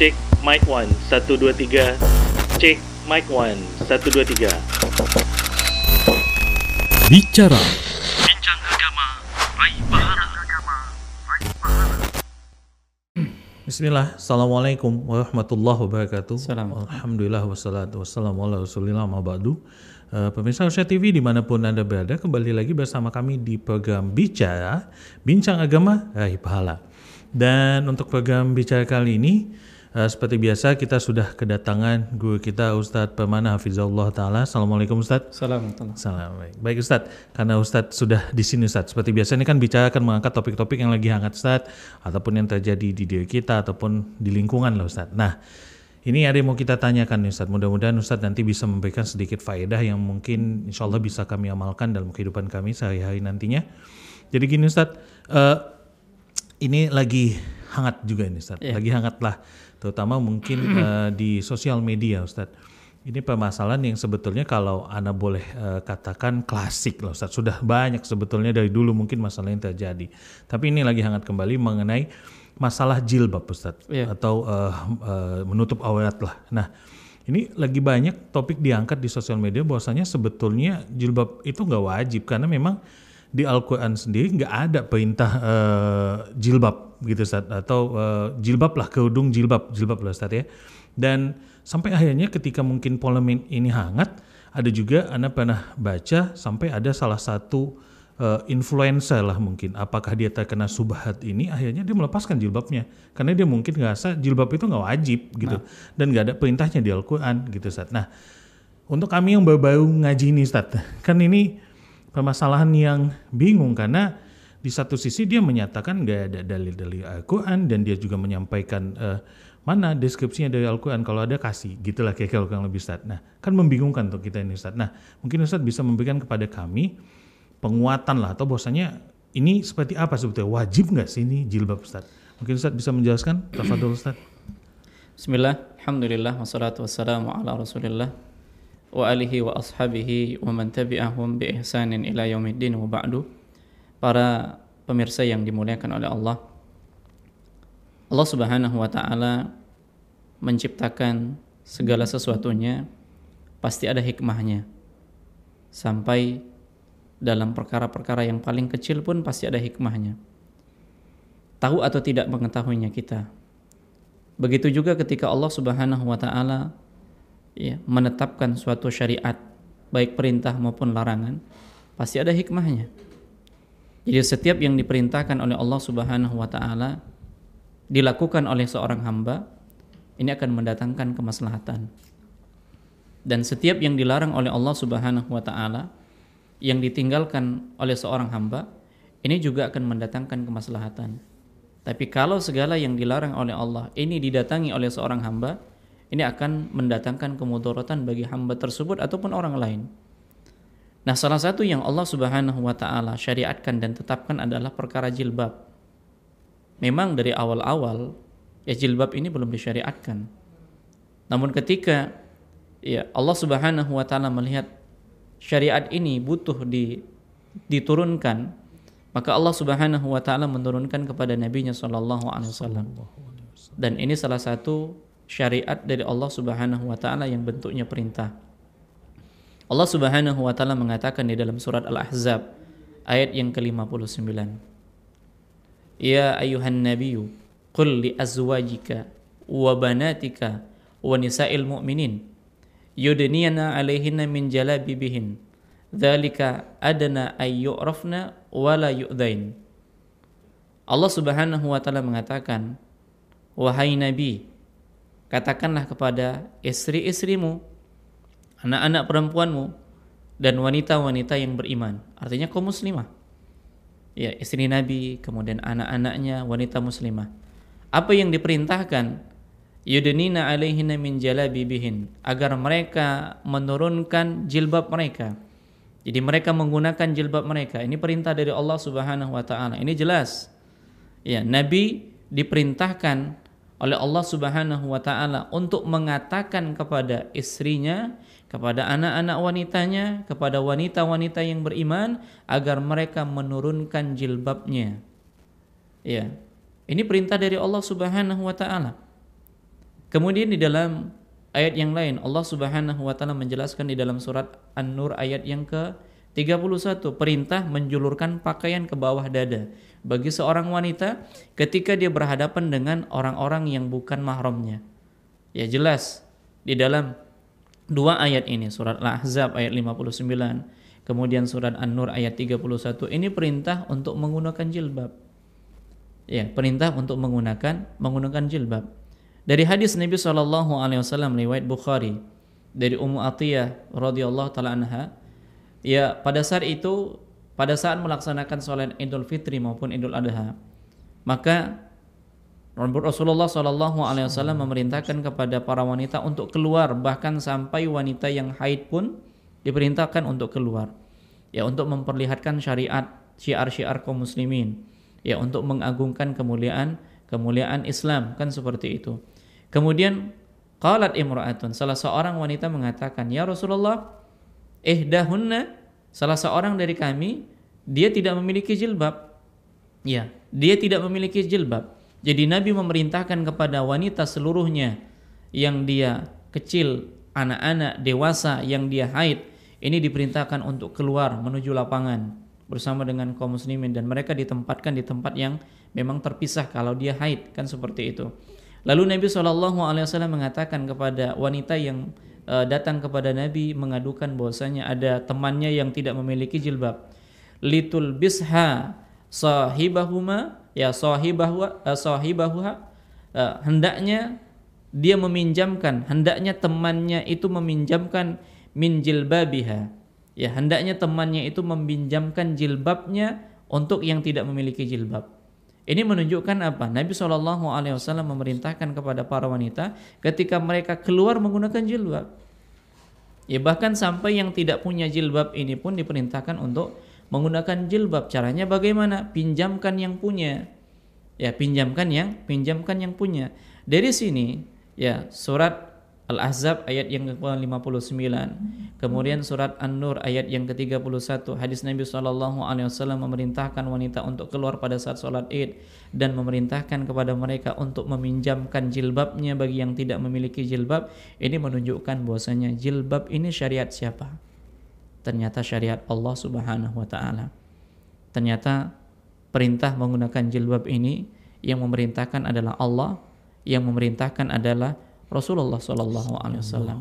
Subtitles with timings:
[0.00, 1.92] Cek mic 1 1 2 3.
[2.56, 3.52] Cek mic 1
[3.84, 4.48] 1 2 3.
[7.12, 7.60] Bicara
[8.24, 9.20] Bincang agama,
[9.60, 10.24] raih pahala.
[13.68, 16.88] Bismillah, Assalamualaikum warahmatullahi wabarakatuh Assalamualaikum.
[16.88, 19.60] Alhamdulillah wassalatu wassalamu ala rasulillah ma ba'du
[20.10, 24.10] Eh, Pemirsa Usia TV di mana pun Anda berada Kembali lagi bersama kami di program
[24.10, 24.90] Bicara
[25.22, 26.82] Bincang Agama Raih Pahala
[27.30, 29.34] Dan untuk program Bicara kali ini
[29.94, 35.96] eh, Seperti biasa kita sudah kedatangan guru kita Ustadz Permana Hafizahullah Ta'ala Assalamualaikum Ustadz Assalamualaikum.
[35.98, 36.54] Salam baik.
[36.62, 38.94] Baik Ustadz, karena Ustadz sudah di sini Ustadz.
[38.94, 41.70] Seperti biasa ini kan bicara akan mengangkat topik-topik yang lagi hangat Ustadz,
[42.06, 45.16] ataupun yang terjadi di diri kita, ataupun di lingkungan lah Ustadz.
[45.16, 45.40] Nah,
[46.00, 47.52] ini ada yang mau kita tanyakan nih Ustadz.
[47.52, 52.08] Mudah-mudahan Ustadz nanti bisa memberikan sedikit faedah yang mungkin insya Allah bisa kami amalkan dalam
[52.08, 53.60] kehidupan kami sehari-hari nantinya.
[54.32, 54.96] Jadi gini Ustadz,
[55.28, 55.56] eh,
[56.64, 57.36] ini lagi
[57.70, 58.66] hangat juga ini Ustadz.
[58.66, 59.38] Lagi hangat lah,
[59.78, 62.68] terutama mungkin eh, di sosial media Ustadz.
[63.00, 67.32] Ini permasalahan yang sebetulnya kalau Anda boleh eh, katakan klasik loh Ustadz.
[67.32, 70.10] Sudah banyak sebetulnya dari dulu mungkin masalah yang terjadi.
[70.44, 72.12] Tapi ini lagi hangat kembali mengenai
[72.60, 73.88] masalah jilbab Ustadz.
[73.88, 74.12] Iya.
[74.12, 74.74] Atau eh,
[75.06, 76.36] eh, menutup aurat lah.
[76.52, 76.68] Nah
[77.24, 82.22] ini lagi banyak topik diangkat di sosial media bahwasanya sebetulnya jilbab itu nggak wajib.
[82.28, 82.84] Karena memang
[83.30, 87.50] di Al-Quran sendiri nggak ada perintah eh, jilbab gitu Ustadz.
[87.50, 90.44] Atau eh, jilbab lah, kerudung jilbab, jilbab lah Ustadz ya.
[90.96, 94.20] Dan sampai akhirnya ketika mungkin polemik ini hangat,
[94.50, 97.78] ada juga Anda pernah baca sampai ada salah satu
[98.18, 99.78] eh, influencer lah mungkin.
[99.78, 102.84] Apakah dia terkena subhat ini, akhirnya dia melepaskan jilbabnya.
[103.14, 105.58] Karena dia mungkin ngerasa jilbab itu nggak wajib gitu.
[105.94, 107.94] Dan nggak ada perintahnya di Al-Quran gitu Ustadz.
[107.94, 108.10] Nah,
[108.90, 111.62] untuk kami yang baru-baru ngaji ini Ustadz, kan ini
[112.10, 114.18] permasalahan yang bingung karena
[114.60, 119.18] di satu sisi dia menyatakan nggak ada dalil-dalil Al-Quran dan dia juga menyampaikan eh,
[119.64, 123.08] mana deskripsinya dari Al-Quran kalau ada kasih gitulah kayak kalau kurang lebih Ustadz.
[123.08, 124.76] Nah kan membingungkan untuk kita ini Ustadz.
[124.76, 124.92] Nah
[125.24, 127.00] mungkin Ustadz bisa memberikan kepada kami
[127.64, 129.00] penguatan lah atau bahwasanya
[129.32, 132.08] ini seperti apa sebetulnya wajib nggak sih ini jilbab Ustadz?
[132.40, 133.52] Mungkin Ustadz bisa menjelaskan?
[133.52, 134.20] Tafadol Ustadz.
[135.16, 138.08] Bismillah, Alhamdulillah, wassalatu wassalamu ala rasulillah
[138.90, 143.22] wa alihi wa ashabihi wa man tabi'ahum bi ihsanin ila yaumiddin wa ba'du
[144.00, 146.36] para pemirsa yang dimuliakan oleh Allah.
[148.10, 149.54] Allah subhanahu wa ta'ala
[150.42, 152.88] menciptakan segala sesuatunya
[153.62, 154.66] pasti ada hikmahnya.
[155.70, 156.42] Sampai
[157.22, 160.18] dalam perkara-perkara yang paling kecil pun pasti ada hikmahnya.
[161.60, 163.28] Tahu atau tidak mengetahuinya kita?
[164.40, 166.72] Begitu juga ketika Allah Subhanahu wa taala
[167.52, 169.36] ya, menetapkan suatu syariat
[169.92, 171.38] baik perintah maupun larangan
[172.00, 172.88] pasti ada hikmahnya.
[174.08, 177.04] Jadi setiap yang diperintahkan oleh Allah Subhanahu wa taala
[177.90, 179.44] dilakukan oleh seorang hamba
[180.16, 181.90] ini akan mendatangkan kemaslahatan.
[183.20, 185.92] Dan setiap yang dilarang oleh Allah Subhanahu wa taala
[186.60, 188.68] yang ditinggalkan oleh seorang hamba
[189.20, 191.20] ini juga akan mendatangkan kemaslahatan.
[191.84, 195.60] Tapi kalau segala yang dilarang oleh Allah ini didatangi oleh seorang hamba,
[196.12, 199.80] ini akan mendatangkan kemudaratan bagi hamba tersebut ataupun orang lain.
[201.00, 205.68] Nah, salah satu yang Allah Subhanahu wa taala syariatkan dan tetapkan adalah perkara jilbab.
[206.80, 208.12] Memang dari awal-awal
[208.68, 210.28] ya jilbab ini belum disyariatkan.
[211.32, 212.12] Namun ketika
[212.84, 214.68] ya Allah Subhanahu wa taala melihat
[215.40, 217.00] syariat ini butuh di,
[217.68, 218.60] diturunkan
[219.10, 222.86] maka Allah Subhanahu wa taala menurunkan kepada nabinya sallallahu alaihi wasallam.
[223.74, 224.94] Dan ini salah satu
[225.26, 228.30] syariat dari Allah Subhanahu wa taala yang bentuknya perintah.
[229.70, 232.42] Allah Subhanahu wa taala mengatakan di dalam surat Al-Ahzab
[233.06, 234.34] ayat yang ke-59.
[236.02, 237.30] Ya ayuhan nabiyyu
[237.70, 239.06] qul li azwajika
[239.46, 240.66] wa banatika
[240.98, 242.26] wa nisa'il mu'minin
[242.98, 245.38] yudniyana 'alaihinna min jalabibihin
[245.94, 249.54] dzalika adna ay yu'rafna wala yu'dain.
[250.82, 252.74] Allah Subhanahu wa taala mengatakan,
[253.54, 254.50] "Wahai Nabi,
[255.30, 257.62] katakanlah kepada istri-istrimu,
[258.64, 259.64] anak-anak perempuanmu
[260.40, 263.08] dan wanita-wanita yang beriman." Artinya kaum muslimah.
[264.18, 267.30] Ya, istri Nabi, kemudian anak-anaknya wanita muslimah.
[267.90, 269.30] Apa yang diperintahkan?
[269.88, 275.40] Yudnina alaihinna min jalabibihin agar mereka menurunkan jilbab mereka.
[276.04, 277.80] Jadi mereka menggunakan jilbab mereka.
[277.80, 279.80] Ini perintah dari Allah Subhanahu wa taala.
[279.80, 280.52] Ini jelas.
[281.24, 283.39] Ya, Nabi diperintahkan
[283.80, 288.12] oleh Allah Subhanahu wa taala untuk mengatakan kepada istrinya,
[288.52, 295.00] kepada anak-anak wanitanya, kepada wanita-wanita yang beriman agar mereka menurunkan jilbabnya.
[296.04, 296.28] Ya.
[296.84, 299.00] Ini perintah dari Allah Subhanahu wa taala.
[300.12, 301.14] Kemudian di dalam
[301.56, 305.96] ayat yang lain Allah Subhanahu wa taala menjelaskan di dalam surat An-Nur ayat yang ke
[306.38, 309.66] 31 perintah menjulurkan pakaian ke bawah dada
[310.06, 311.26] bagi seorang wanita
[311.58, 314.80] ketika dia berhadapan dengan orang-orang yang bukan mahramnya.
[315.50, 316.22] Ya jelas
[316.62, 317.18] di dalam
[317.90, 320.22] dua ayat ini surat Al-Ahzab ayat 59
[321.02, 322.62] kemudian surat An-Nur ayat 31
[323.10, 325.10] ini perintah untuk menggunakan jilbab.
[326.30, 328.86] Ya, perintah untuk menggunakan menggunakan jilbab.
[329.42, 332.14] Dari hadis Nabi Shallallahu alaihi wasallam riwayat Bukhari
[332.70, 335.10] dari Ummu Atiyah radhiyallahu taala anha
[335.80, 337.20] ya pada saat itu
[337.54, 340.56] pada saat melaksanakan sholat Idul Fitri maupun Idul Adha
[341.24, 341.90] maka
[342.80, 348.88] Rasulullah Shallallahu Alaihi Wasallam memerintahkan kepada para wanita untuk keluar bahkan sampai wanita yang haid
[348.88, 349.20] pun
[349.66, 350.88] diperintahkan untuk keluar.
[351.52, 354.86] Ya untuk memperlihatkan syariat syiar-syiar kaum muslimin.
[355.20, 356.96] Ya untuk mengagungkan kemuliaan
[357.28, 359.20] kemuliaan Islam kan seperti itu.
[359.68, 360.32] Kemudian
[360.80, 364.19] qalat imra'atun salah seorang wanita mengatakan ya Rasulullah
[364.84, 365.76] ihdahunna
[366.10, 367.46] salah seorang dari kami
[367.86, 369.34] dia tidak memiliki jilbab.
[370.06, 371.96] Ya, dia tidak memiliki jilbab.
[372.20, 375.00] Jadi Nabi memerintahkan kepada wanita seluruhnya
[375.50, 379.40] yang dia kecil, anak-anak, dewasa yang dia haid,
[379.80, 382.36] ini diperintahkan untuk keluar menuju lapangan
[382.68, 385.58] bersama dengan kaum muslimin dan mereka ditempatkan di tempat yang
[385.96, 388.30] memang terpisah kalau dia haid kan seperti itu.
[388.84, 389.44] Lalu Nabi saw
[390.28, 392.12] mengatakan kepada wanita yang
[392.46, 397.10] uh, datang kepada Nabi mengadukan bahwasanya ada temannya yang tidak memiliki jilbab.
[397.64, 398.94] Litul bisha
[399.32, 402.86] sahibahuma ya sahibahu uh, sahibahuha.
[403.30, 404.42] Uh, hendaknya
[404.90, 408.36] dia meminjamkan hendaknya temannya itu meminjamkan
[408.76, 409.88] min jilbabiha.
[410.38, 415.39] Ya hendaknya temannya itu meminjamkan jilbabnya untuk yang tidak memiliki jilbab
[415.90, 416.86] ini menunjukkan apa?
[416.86, 422.30] Nabi Wasallam memerintahkan kepada para wanita ketika mereka keluar menggunakan jilbab.
[423.50, 426.94] Ya bahkan sampai yang tidak punya jilbab ini pun diperintahkan untuk
[427.34, 428.30] menggunakan jilbab.
[428.30, 429.34] Caranya bagaimana?
[429.34, 430.70] Pinjamkan yang punya.
[431.40, 433.50] Ya, pinjamkan yang pinjamkan yang punya.
[433.82, 434.62] Dari sini
[434.94, 435.89] ya surat
[436.30, 438.22] Al-Ahzab ayat yang ke-59.
[439.02, 441.58] Kemudian surat An-Nur ayat yang ke-31.
[441.58, 445.74] Hadis Nabi wasallam memerintahkan wanita untuk keluar pada saat sholat Id
[446.14, 451.10] dan memerintahkan kepada mereka untuk meminjamkan jilbabnya bagi yang tidak memiliki jilbab.
[451.42, 454.30] Ini menunjukkan bahwasanya jilbab ini syariat siapa?
[455.26, 457.50] Ternyata syariat Allah Subhanahu wa taala.
[458.30, 458.94] Ternyata
[459.50, 461.26] perintah menggunakan jilbab ini
[461.60, 463.18] yang memerintahkan adalah Allah,
[463.66, 464.94] yang memerintahkan adalah
[465.30, 466.98] Rasulullah Shallallahu Alaihi Wasallam.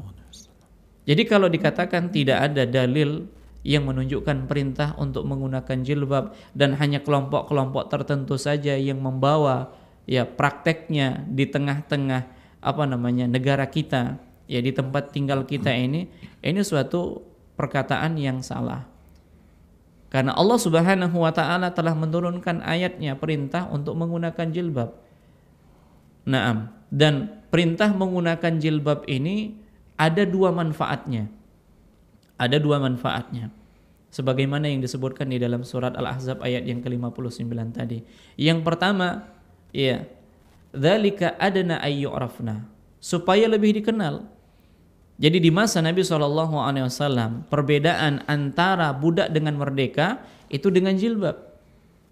[1.10, 3.26] Jadi kalau dikatakan tidak ada dalil
[3.66, 9.74] yang menunjukkan perintah untuk menggunakan jilbab dan hanya kelompok-kelompok tertentu saja yang membawa
[10.06, 12.22] ya prakteknya di tengah-tengah
[12.62, 16.08] apa namanya negara kita ya di tempat tinggal kita ini
[16.46, 17.26] ini suatu
[17.60, 18.88] perkataan yang salah.
[20.10, 24.90] Karena Allah Subhanahu wa taala telah menurunkan ayatnya perintah untuk menggunakan jilbab.
[26.26, 26.74] Naam.
[26.90, 29.57] Dan perintah menggunakan jilbab ini
[30.00, 31.28] ada dua manfaatnya.
[32.40, 33.51] Ada dua manfaatnya.
[34.10, 38.01] Sebagaimana yang disebutkan di dalam surat Al-Ahzab ayat yang ke-59 tadi.
[38.40, 39.30] Yang pertama,
[39.69, 40.07] ya,
[40.74, 42.66] dzalika adna ayyurafna,
[42.98, 44.26] supaya lebih dikenal.
[45.19, 51.35] Jadi di masa Nabi SAW perbedaan antara budak dengan merdeka itu dengan jilbab.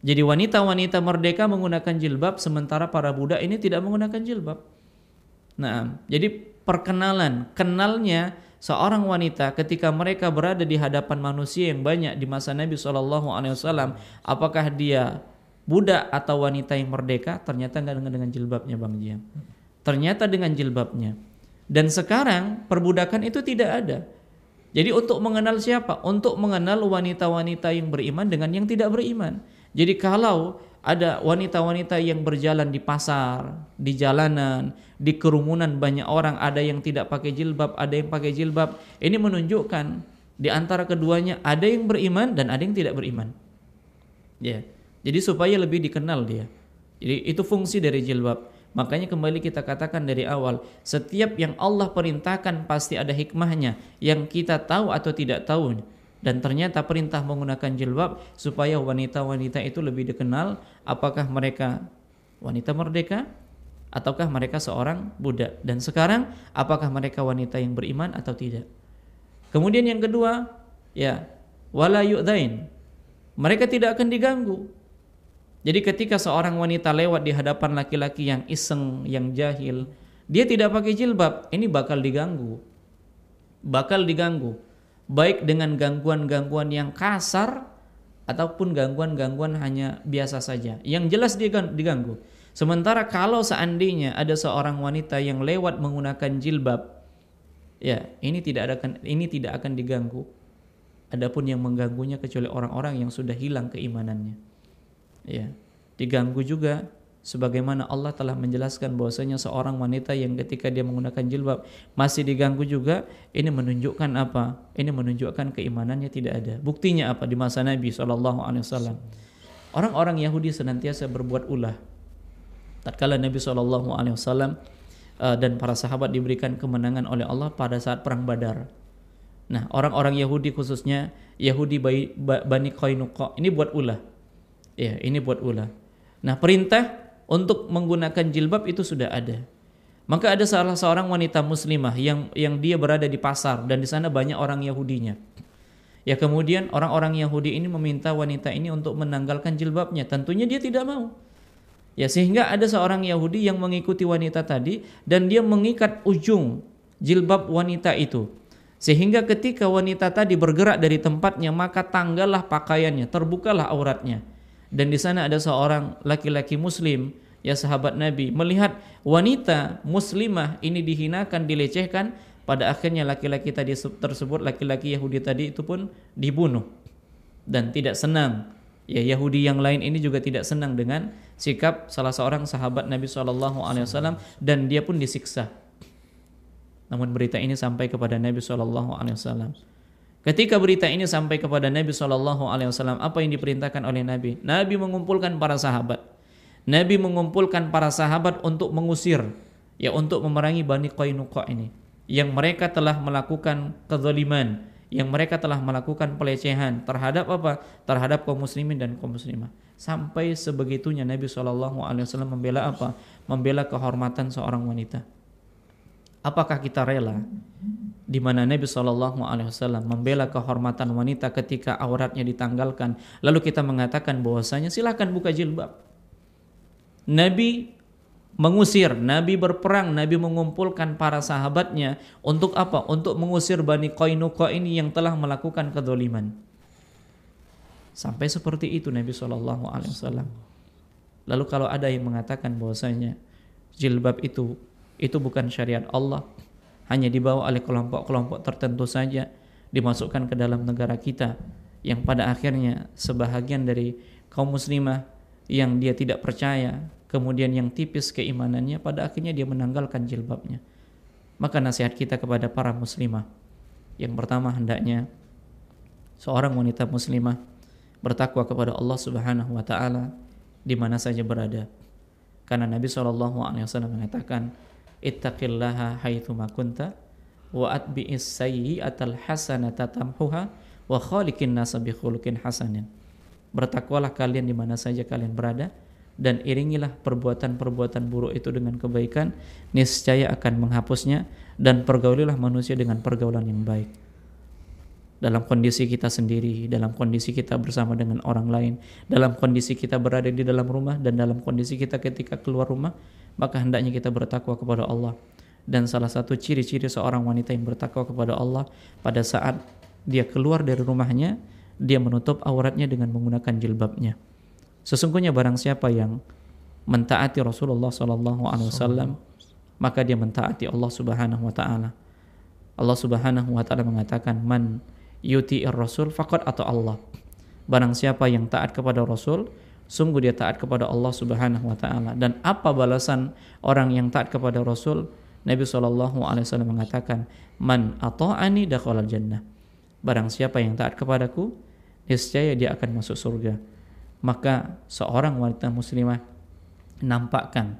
[0.03, 4.59] Jadi wanita-wanita merdeka menggunakan jilbab sementara para budak ini tidak menggunakan jilbab.
[5.57, 6.29] Nah, jadi
[6.63, 12.77] perkenalan, kenalnya seorang wanita ketika mereka berada di hadapan manusia yang banyak di masa Nabi
[12.77, 15.21] Shallallahu Alaihi Wasallam, apakah dia
[15.65, 17.41] budak atau wanita yang merdeka?
[17.41, 19.19] Ternyata nggak dengan dengan jilbabnya, bang Jian.
[19.81, 21.11] Ternyata dengan jilbabnya.
[21.67, 23.97] Dan sekarang perbudakan itu tidak ada.
[24.71, 25.99] Jadi untuk mengenal siapa?
[26.03, 29.39] Untuk mengenal wanita-wanita yang beriman dengan yang tidak beriman.
[29.75, 36.63] Jadi kalau ada wanita-wanita yang berjalan di pasar, di jalanan, di kerumunan banyak orang, ada
[36.63, 38.79] yang tidak pakai jilbab, ada yang pakai jilbab.
[38.97, 39.85] Ini menunjukkan
[40.37, 43.33] di antara keduanya ada yang beriman dan ada yang tidak beriman.
[44.37, 44.61] Ya.
[45.01, 46.45] Jadi supaya lebih dikenal dia.
[46.97, 48.53] Jadi itu fungsi dari jilbab.
[48.77, 54.61] Makanya kembali kita katakan dari awal, setiap yang Allah perintahkan pasti ada hikmahnya yang kita
[54.61, 55.81] tahu atau tidak tahu
[56.27, 61.87] dan ternyata perintah menggunakan jilbab supaya wanita-wanita itu lebih dikenal apakah mereka
[62.43, 63.23] wanita merdeka
[63.95, 68.67] ataukah mereka seorang budak dan sekarang apakah mereka wanita yang beriman atau tidak
[69.55, 70.51] kemudian yang kedua
[70.91, 71.23] ya
[71.71, 72.67] wala yu'dain
[73.39, 74.67] mereka tidak akan diganggu
[75.63, 79.87] jadi ketika seorang wanita lewat di hadapan laki-laki yang iseng yang jahil
[80.27, 82.59] dia tidak pakai jilbab, ini bakal diganggu.
[83.63, 84.59] Bakal diganggu.
[85.07, 87.63] Baik dengan gangguan-gangguan yang kasar
[88.27, 90.83] ataupun gangguan-gangguan hanya biasa saja.
[90.83, 92.19] Yang jelas dia diganggu.
[92.51, 97.05] Sementara kalau seandainya ada seorang wanita yang lewat menggunakan jilbab,
[97.79, 100.27] ya ini tidak akan ini tidak akan diganggu.
[101.07, 104.35] Adapun yang mengganggunya kecuali orang-orang yang sudah hilang keimanannya.
[105.23, 105.55] Ya,
[105.95, 106.83] diganggu juga
[107.27, 111.67] sebagaimana Allah telah menjelaskan bahwasanya seorang wanita yang ketika dia menggunakan jilbab
[111.99, 113.03] masih diganggu juga
[113.35, 114.71] ini menunjukkan apa?
[114.79, 116.55] Ini menunjukkan keimanannya tidak ada.
[116.63, 117.27] Buktinya apa?
[117.27, 118.07] Di masa Nabi saw
[119.75, 121.75] orang-orang Yahudi senantiasa berbuat ulah.
[122.87, 128.71] Tatkala Nabi saw uh, dan para sahabat diberikan kemenangan oleh Allah pada saat perang Badar.
[129.51, 131.83] Nah orang-orang Yahudi khususnya Yahudi
[132.23, 133.99] Bani Qainuqa ini buat ulah.
[134.79, 135.67] Ya ini buat ulah.
[136.23, 139.43] Nah perintah untuk menggunakan jilbab itu sudah ada.
[140.07, 144.07] Maka ada salah seorang wanita muslimah yang yang dia berada di pasar dan di sana
[144.07, 145.19] banyak orang Yahudinya.
[146.07, 150.07] Ya kemudian orang-orang Yahudi ini meminta wanita ini untuk menanggalkan jilbabnya.
[150.07, 151.11] Tentunya dia tidak mau.
[151.99, 156.63] Ya sehingga ada seorang Yahudi yang mengikuti wanita tadi dan dia mengikat ujung
[157.03, 158.31] jilbab wanita itu.
[158.79, 164.23] Sehingga ketika wanita tadi bergerak dari tempatnya maka tanggallah pakaiannya, terbukalah auratnya
[164.73, 168.75] dan di sana ada seorang laki-laki muslim ya sahabat Nabi melihat
[169.07, 172.11] wanita muslimah ini dihinakan dilecehkan
[172.47, 176.63] pada akhirnya laki-laki tadi tersebut laki-laki Yahudi tadi itu pun dibunuh.
[177.43, 178.55] Dan tidak senang.
[178.87, 183.27] Ya Yahudi yang lain ini juga tidak senang dengan sikap salah seorang sahabat Nabi saw
[184.39, 185.51] dan dia pun disiksa.
[186.87, 188.55] Namun berita ini sampai kepada Nabi saw
[190.27, 194.35] Ketika berita ini sampai kepada Nabi Shallallahu Alaihi Wasallam, apa yang diperintahkan oleh Nabi?
[194.43, 196.03] Nabi mengumpulkan para sahabat.
[196.67, 199.23] Nabi mengumpulkan para sahabat untuk mengusir,
[199.79, 201.71] ya untuk memerangi Bani Qainuqa ini,
[202.11, 207.63] yang mereka telah melakukan kezaliman, yang mereka telah melakukan pelecehan terhadap apa?
[207.87, 209.47] Terhadap kaum muslimin dan kaum muslimah.
[209.79, 212.99] Sampai sebegitunya Nabi Shallallahu Alaihi Wasallam membela apa?
[213.31, 215.07] Membela kehormatan seorang wanita.
[216.19, 217.23] Apakah kita rela
[218.07, 224.23] di mana Nabi Shallallahu Alaihi Wasallam membela kehormatan wanita ketika auratnya ditanggalkan, lalu kita mengatakan
[224.23, 225.75] bahwasanya silahkan buka jilbab.
[227.03, 227.75] Nabi
[228.39, 232.87] mengusir, Nabi berperang, Nabi mengumpulkan para sahabatnya untuk apa?
[232.87, 236.31] Untuk mengusir Bani Qainuqa ini yang telah melakukan kedoliman.
[237.91, 240.27] Sampai seperti itu Nabi Shallallahu Alaihi Wasallam.
[241.27, 243.19] Lalu kalau ada yang mengatakan bahwasanya
[243.75, 244.55] jilbab itu
[244.95, 246.23] itu bukan syariat Allah
[246.87, 249.27] hanya dibawa oleh kelompok-kelompok tertentu saja
[249.71, 251.35] dimasukkan ke dalam negara kita
[251.83, 253.95] yang pada akhirnya sebahagian dari
[254.31, 255.07] kaum muslimah
[255.47, 260.59] yang dia tidak percaya kemudian yang tipis keimanannya pada akhirnya dia menanggalkan jilbabnya.
[261.39, 263.23] Maka nasihat kita kepada para muslimah.
[263.95, 265.07] Yang pertama hendaknya
[266.19, 267.39] seorang wanita muslimah
[268.01, 270.13] bertakwa kepada Allah Subhanahu wa taala
[270.61, 271.65] di mana saja berada.
[272.47, 273.11] Karena Nabi SAW
[273.91, 274.51] mengatakan
[275.01, 276.93] ittaqillaha haitsu ma kunta
[277.53, 280.51] wa atbi'is sayyi'atal hasanata tamhuha
[280.87, 281.93] wa khaliqin nasa bi
[282.43, 282.87] hasanin.
[283.55, 285.71] Bertakwalah kalian di mana saja kalian berada
[286.17, 289.31] dan iringilah perbuatan-perbuatan buruk itu dengan kebaikan,
[289.71, 291.29] niscaya akan menghapusnya
[291.61, 293.87] dan pergaulilah manusia dengan pergaulan yang baik.
[295.17, 298.73] Dalam kondisi kita sendiri, dalam kondisi kita bersama dengan orang lain,
[299.09, 302.93] dalam kondisi kita berada di dalam rumah dan dalam kondisi kita ketika keluar rumah,
[303.37, 305.13] maka hendaknya kita bertakwa kepada Allah.
[305.67, 308.65] Dan salah satu ciri-ciri seorang wanita yang bertakwa kepada Allah
[309.03, 309.59] pada saat
[310.07, 311.35] dia keluar dari rumahnya,
[311.77, 314.15] dia menutup auratnya dengan menggunakan jilbabnya.
[314.87, 316.23] Sesungguhnya barang siapa yang
[316.87, 319.09] mentaati Rasulullah sallallahu alaihi wasallam,
[319.77, 321.89] maka dia mentaati Allah Subhanahu wa taala.
[322.79, 324.79] Allah Subhanahu wa taala mengatakan man
[325.21, 326.95] yuti'ir rasul faqad atau Allah.
[327.67, 329.51] Barang siapa yang taat kepada Rasul,
[329.87, 332.11] sungguh dia taat kepada Allah Subhanahu wa taala.
[332.13, 335.07] Dan apa balasan orang yang taat kepada Rasul?
[335.47, 337.23] Nabi Shallallahu alaihi wasallam mengatakan
[337.55, 339.39] man ata'ani dakhala jannah
[340.03, 341.55] barang siapa yang taat kepadaku
[342.07, 343.59] niscaya dia akan masuk surga.
[344.23, 346.23] Maka seorang wanita muslimah
[347.03, 347.77] nampakkan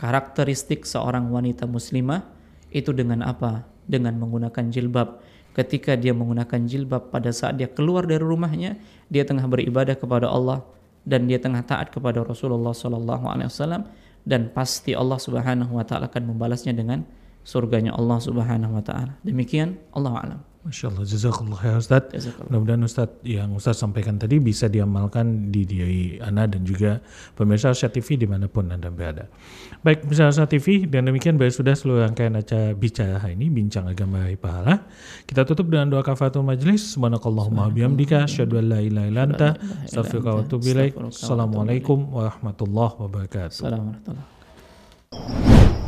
[0.00, 2.26] karakteristik seorang wanita muslimah
[2.72, 3.68] itu dengan apa?
[3.86, 5.20] Dengan menggunakan jilbab.
[5.50, 8.78] Ketika dia menggunakan jilbab pada saat dia keluar dari rumahnya
[9.10, 10.62] dia tengah beribadah kepada Allah
[11.10, 13.90] dan dia tengah taat kepada Rasulullah wasallam
[14.22, 17.02] dan pasti Allah Subhanahu wa taala akan membalasnya dengan
[17.42, 19.18] surganya Allah Subhanahu wa taala.
[19.26, 20.40] Demikian Allah alam.
[20.60, 22.04] Masya Allah, jazakallah ya Ustaz.
[22.52, 27.00] Mudah-mudahan Ustaz yang Ustaz sampaikan tadi bisa diamalkan di diri Anda dan juga
[27.32, 29.24] pemirsa Asia TV di mana pun Anda berada.
[29.80, 33.88] Baik, pemirsa Asia TV, dan demikian baik sudah seluruh rangkaian acara bicara hari ini, bincang
[33.88, 34.84] agama hari pahala.
[35.24, 36.92] Kita tutup dengan doa kafatul majlis.
[36.92, 39.56] Subhanakallahumma bihamdika, asyhadu an la ilaha illa anta,
[39.88, 40.44] astaghfiruka wa.
[41.08, 43.64] Assalamualaikum warahmatullahi wabarakatuh.
[43.64, 44.28] Assalamualaikum warahmatullahi
[45.08, 45.79] wabarakatuh.